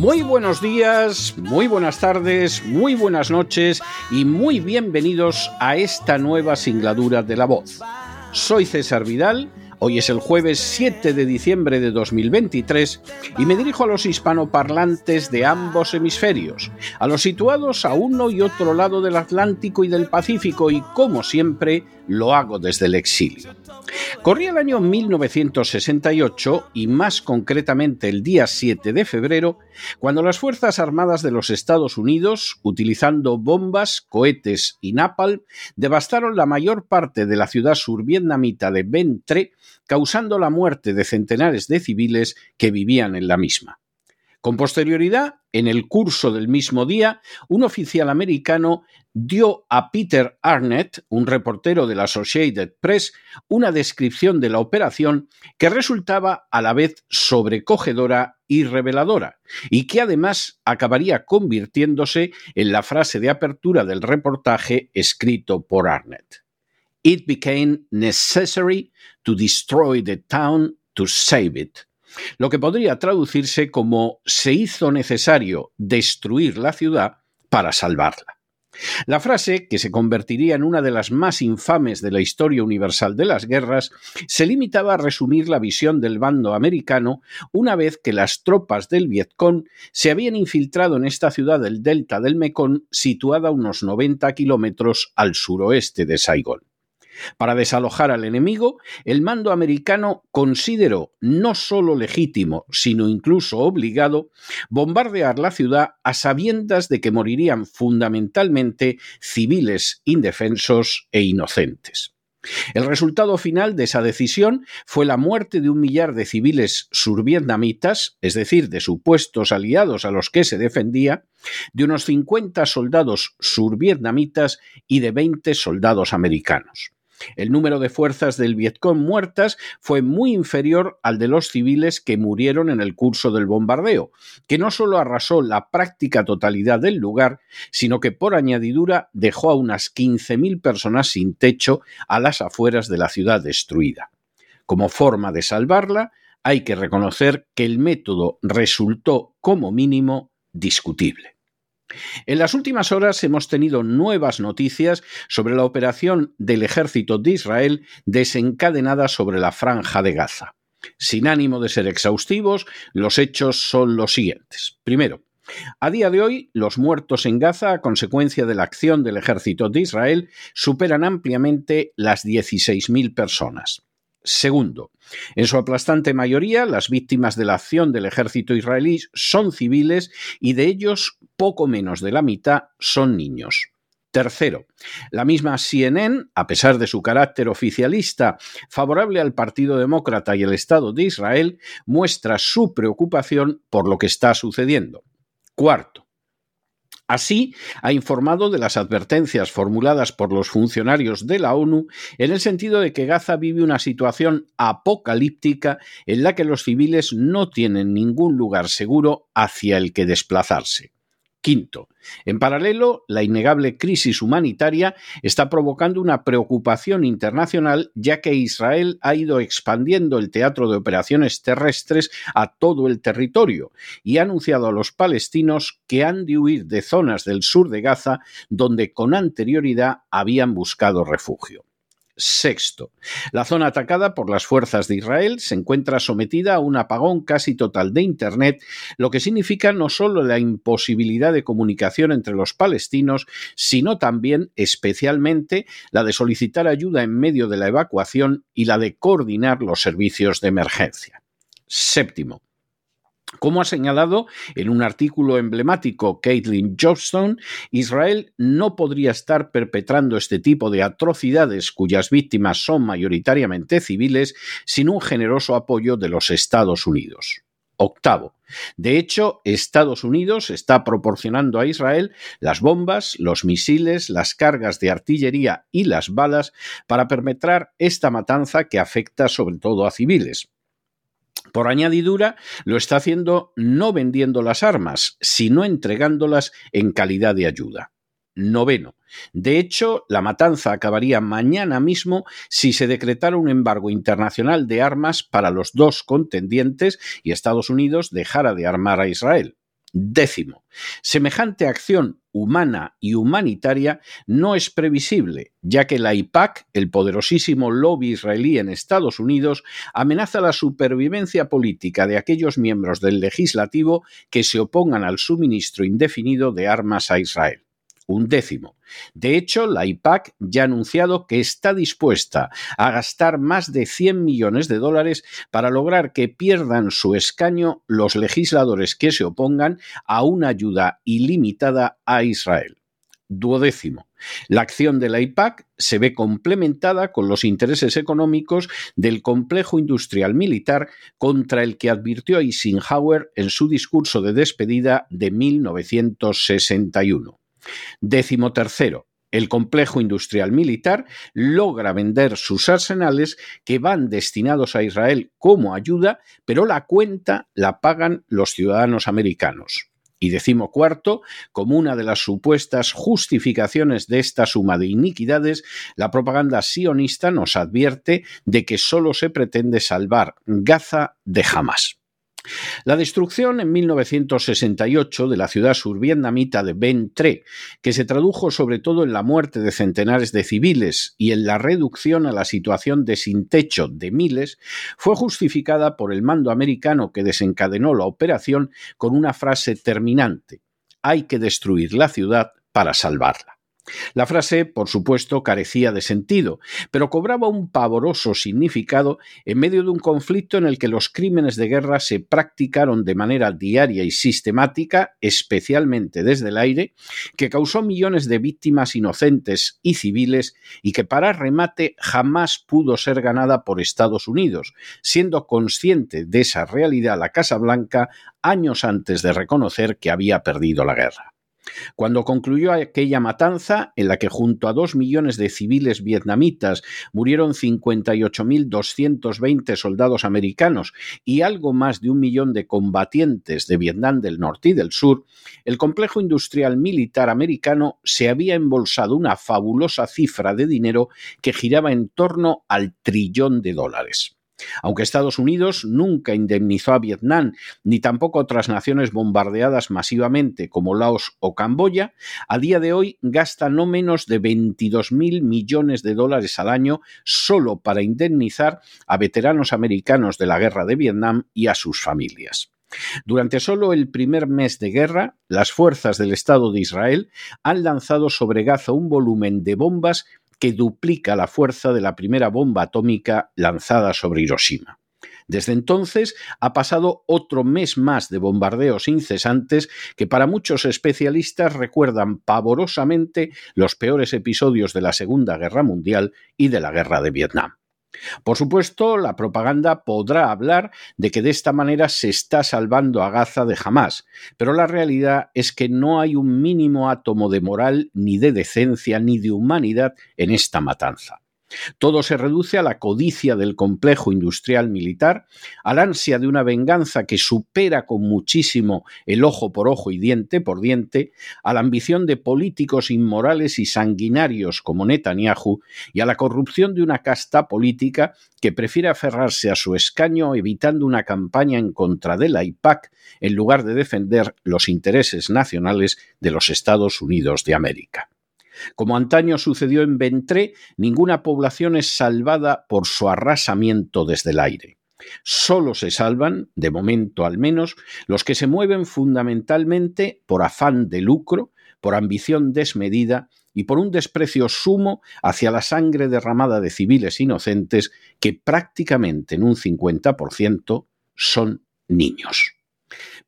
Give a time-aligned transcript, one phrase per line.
[0.00, 6.56] Muy buenos días, muy buenas tardes, muy buenas noches y muy bienvenidos a esta nueva
[6.56, 7.82] singladura de la voz.
[8.32, 13.02] Soy César Vidal, hoy es el jueves 7 de diciembre de 2023
[13.36, 18.40] y me dirijo a los hispanoparlantes de ambos hemisferios, a los situados a uno y
[18.40, 23.54] otro lado del Atlántico y del Pacífico y como siempre lo hago desde el exilio.
[24.22, 29.58] Corría el año 1968 y más concretamente el día 7 de febrero,
[29.98, 35.42] cuando las Fuerzas Armadas de los Estados Unidos, utilizando bombas, cohetes y napalm,
[35.76, 39.52] devastaron la mayor parte de la ciudad survietnamita de Ben Tre,
[39.86, 43.79] causando la muerte de centenares de civiles que vivían en la misma.
[44.40, 51.04] Con posterioridad, en el curso del mismo día, un oficial americano dio a Peter Arnett,
[51.10, 53.12] un reportero de la Associated Press,
[53.48, 60.00] una descripción de la operación que resultaba a la vez sobrecogedora y reveladora, y que
[60.00, 66.36] además acabaría convirtiéndose en la frase de apertura del reportaje escrito por Arnett.
[67.02, 68.90] It became necessary
[69.22, 71.89] to destroy the town to save it
[72.38, 77.18] lo que podría traducirse como se hizo necesario destruir la ciudad
[77.48, 78.40] para salvarla.
[79.06, 83.16] La frase, que se convertiría en una de las más infames de la historia universal
[83.16, 83.90] de las guerras,
[84.26, 87.20] se limitaba a resumir la visión del bando americano
[87.52, 92.20] una vez que las tropas del Vietcong se habían infiltrado en esta ciudad del delta
[92.20, 96.69] del Mekong, situada a unos 90 kilómetros al suroeste de Saigón.
[97.36, 104.30] Para desalojar al enemigo, el mando americano consideró no solo legítimo, sino incluso obligado,
[104.68, 112.14] bombardear la ciudad a sabiendas de que morirían fundamentalmente civiles indefensos e inocentes.
[112.72, 118.16] El resultado final de esa decisión fue la muerte de un millar de civiles survietnamitas,
[118.22, 121.24] es decir, de supuestos aliados a los que se defendía,
[121.74, 126.92] de unos 50 soldados survietnamitas y de 20 soldados americanos.
[127.36, 132.16] El número de fuerzas del Vietcong muertas fue muy inferior al de los civiles que
[132.16, 134.12] murieron en el curso del bombardeo,
[134.46, 139.54] que no solo arrasó la práctica totalidad del lugar, sino que por añadidura dejó a
[139.54, 144.10] unas 15.000 personas sin techo a las afueras de la ciudad destruida.
[144.66, 151.39] Como forma de salvarla, hay que reconocer que el método resultó como mínimo discutible.
[152.26, 157.86] En las últimas horas hemos tenido nuevas noticias sobre la operación del ejército de Israel
[158.06, 160.54] desencadenada sobre la franja de Gaza.
[160.98, 164.78] Sin ánimo de ser exhaustivos, los hechos son los siguientes.
[164.84, 165.24] Primero,
[165.80, 169.68] a día de hoy, los muertos en Gaza a consecuencia de la acción del ejército
[169.68, 173.89] de Israel superan ampliamente las 16.000 personas.
[174.22, 174.90] Segundo,
[175.34, 180.10] en su aplastante mayoría, las víctimas de la acción del ejército israelí son civiles
[180.40, 183.70] y de ellos poco menos de la mitad son niños.
[184.10, 184.66] Tercero,
[185.12, 188.38] la misma CNN, a pesar de su carácter oficialista
[188.68, 194.06] favorable al Partido Demócrata y el Estado de Israel, muestra su preocupación por lo que
[194.06, 195.04] está sucediendo.
[195.54, 195.99] Cuarto,
[197.10, 202.38] Así, ha informado de las advertencias formuladas por los funcionarios de la ONU en el
[202.38, 207.94] sentido de que Gaza vive una situación apocalíptica en la que los civiles no tienen
[207.94, 210.92] ningún lugar seguro hacia el que desplazarse.
[211.42, 211.88] Quinto,
[212.26, 219.14] en paralelo, la innegable crisis humanitaria está provocando una preocupación internacional ya que Israel ha
[219.14, 223.72] ido expandiendo el teatro de operaciones terrestres a todo el territorio
[224.02, 227.80] y ha anunciado a los palestinos que han de huir de zonas del sur de
[227.80, 228.20] Gaza
[228.50, 231.64] donde con anterioridad habían buscado refugio.
[232.20, 232.92] Sexto,
[233.32, 237.54] la zona atacada por las fuerzas de Israel se encuentra sometida a un apagón casi
[237.54, 238.62] total de Internet,
[238.98, 243.26] lo que significa no solo la imposibilidad de comunicación entre los palestinos,
[243.56, 248.96] sino también, especialmente, la de solicitar ayuda en medio de la evacuación y la de
[248.96, 251.22] coordinar los servicios de emergencia.
[251.66, 252.42] Séptimo,
[253.38, 257.40] como ha señalado en un artículo emblemático Caitlin Johnston,
[257.70, 264.34] Israel no podría estar perpetrando este tipo de atrocidades cuyas víctimas son mayoritariamente civiles
[264.64, 267.42] sin un generoso apoyo de los Estados Unidos.
[267.76, 268.34] Octavo.
[268.76, 274.90] De hecho, Estados Unidos está proporcionando a Israel las bombas, los misiles, las cargas de
[274.90, 276.52] artillería y las balas
[276.86, 280.50] para perpetrar esta matanza que afecta sobre todo a civiles.
[281.52, 287.92] Por añadidura, lo está haciendo no vendiendo las armas, sino entregándolas en calidad de ayuda.
[288.34, 288.94] Noveno.
[289.32, 295.22] De hecho, la matanza acabaría mañana mismo si se decretara un embargo internacional de armas
[295.22, 299.56] para los dos contendientes y Estados Unidos dejara de armar a Israel.
[299.92, 300.64] Décimo,
[301.02, 308.12] semejante acción humana y humanitaria no es previsible, ya que la IPAC, el poderosísimo lobby
[308.12, 314.60] israelí en Estados Unidos, amenaza la supervivencia política de aquellos miembros del legislativo que se
[314.60, 317.64] opongan al suministro indefinido de armas a Israel
[318.10, 318.76] un décimo.
[319.14, 324.24] De hecho, la IPAC ya ha anunciado que está dispuesta a gastar más de 100
[324.24, 330.24] millones de dólares para lograr que pierdan su escaño los legisladores que se opongan a
[330.24, 332.78] una ayuda ilimitada a Israel.
[333.28, 334.08] Duodécimo.
[334.48, 340.34] La acción de la IPAC se ve complementada con los intereses económicos del complejo industrial
[340.34, 347.39] militar contra el que advirtió Eisenhower en su discurso de despedida de 1961.
[348.00, 355.32] Décimo tercero, el complejo industrial militar logra vender sus arsenales que van destinados a Israel
[355.38, 359.90] como ayuda, pero la cuenta la pagan los ciudadanos americanos.
[360.22, 365.64] Y decimo cuarto, como una de las supuestas justificaciones de esta suma de iniquidades,
[365.96, 371.99] la propaganda sionista nos advierte de que solo se pretende salvar Gaza de Hamas.
[372.84, 377.44] La destrucción en 1968 de la ciudad survietnamita de Ben Tre,
[377.82, 381.58] que se tradujo sobre todo en la muerte de centenares de civiles y en la
[381.58, 384.58] reducción a la situación de sin techo de miles,
[384.96, 390.62] fue justificada por el mando americano que desencadenó la operación con una frase terminante
[391.02, 393.59] hay que destruir la ciudad para salvarla.
[394.14, 396.60] La frase, por supuesto, carecía de sentido,
[396.90, 401.56] pero cobraba un pavoroso significado en medio de un conflicto en el que los crímenes
[401.56, 406.94] de guerra se practicaron de manera diaria y sistemática, especialmente desde el aire,
[407.36, 413.22] que causó millones de víctimas inocentes y civiles y que para remate jamás pudo ser
[413.22, 418.08] ganada por Estados Unidos, siendo consciente de esa realidad la Casa Blanca
[418.42, 421.34] años antes de reconocer que había perdido la guerra.
[421.94, 427.52] Cuando concluyó aquella matanza, en la que junto a dos millones de civiles vietnamitas murieron
[427.52, 434.70] 58.220 soldados americanos y algo más de un millón de combatientes de Vietnam del Norte
[434.70, 435.24] y del Sur,
[435.64, 441.08] el complejo industrial militar americano se había embolsado una fabulosa cifra de dinero
[441.42, 444.39] que giraba en torno al trillón de dólares.
[444.82, 447.52] Aunque Estados Unidos nunca indemnizó a Vietnam,
[447.84, 452.14] ni tampoco a otras naciones bombardeadas masivamente como Laos o Camboya,
[452.48, 457.00] a día de hoy gasta no menos de 22 mil millones de dólares al año
[457.24, 462.70] solo para indemnizar a veteranos americanos de la guerra de Vietnam y a sus familias.
[463.24, 467.30] Durante solo el primer mes de guerra, las fuerzas del Estado de Israel
[467.62, 470.26] han lanzado sobre Gaza un volumen de bombas
[470.60, 475.00] que duplica la fuerza de la primera bomba atómica lanzada sobre Hiroshima.
[475.48, 482.38] Desde entonces ha pasado otro mes más de bombardeos incesantes que para muchos especialistas recuerdan
[482.38, 487.79] pavorosamente los peores episodios de la Segunda Guerra Mundial y de la Guerra de Vietnam.
[488.44, 493.30] Por supuesto, la propaganda podrá hablar de que de esta manera se está salvando a
[493.30, 494.26] Gaza de jamás,
[494.56, 499.20] pero la realidad es que no hay un mínimo átomo de moral, ni de decencia,
[499.20, 501.39] ni de humanidad en esta matanza.
[501.98, 505.46] Todo se reduce a la codicia del complejo industrial militar,
[505.84, 510.60] al ansia de una venganza que supera con muchísimo el ojo por ojo y diente
[510.60, 515.80] por diente, a la ambición de políticos inmorales y sanguinarios como Netanyahu
[516.12, 521.06] y a la corrupción de una casta política que prefiere aferrarse a su escaño evitando
[521.06, 523.10] una campaña en contra de la IPAC
[523.40, 528.28] en lugar de defender los intereses nacionales de los Estados Unidos de América.
[528.94, 534.98] Como antaño sucedió en Ventré, ninguna población es salvada por su arrasamiento desde el aire.
[535.44, 537.96] Solo se salvan, de momento al menos,
[538.26, 544.10] los que se mueven fundamentalmente por afán de lucro, por ambición desmedida y por un
[544.10, 548.10] desprecio sumo hacia la sangre derramada de civiles inocentes
[548.40, 552.79] que prácticamente en un 50% son niños.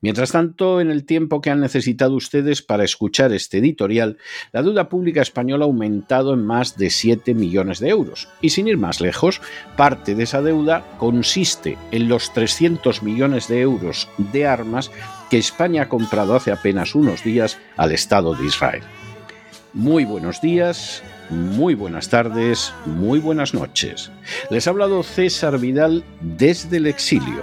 [0.00, 4.18] Mientras tanto, en el tiempo que han necesitado ustedes para escuchar este editorial,
[4.52, 8.28] la deuda pública española ha aumentado en más de 7 millones de euros.
[8.40, 9.40] Y sin ir más lejos,
[9.76, 14.90] parte de esa deuda consiste en los 300 millones de euros de armas
[15.30, 18.82] que España ha comprado hace apenas unos días al Estado de Israel.
[19.72, 24.12] Muy buenos días, muy buenas tardes, muy buenas noches.
[24.50, 27.42] Les ha hablado César Vidal desde el exilio.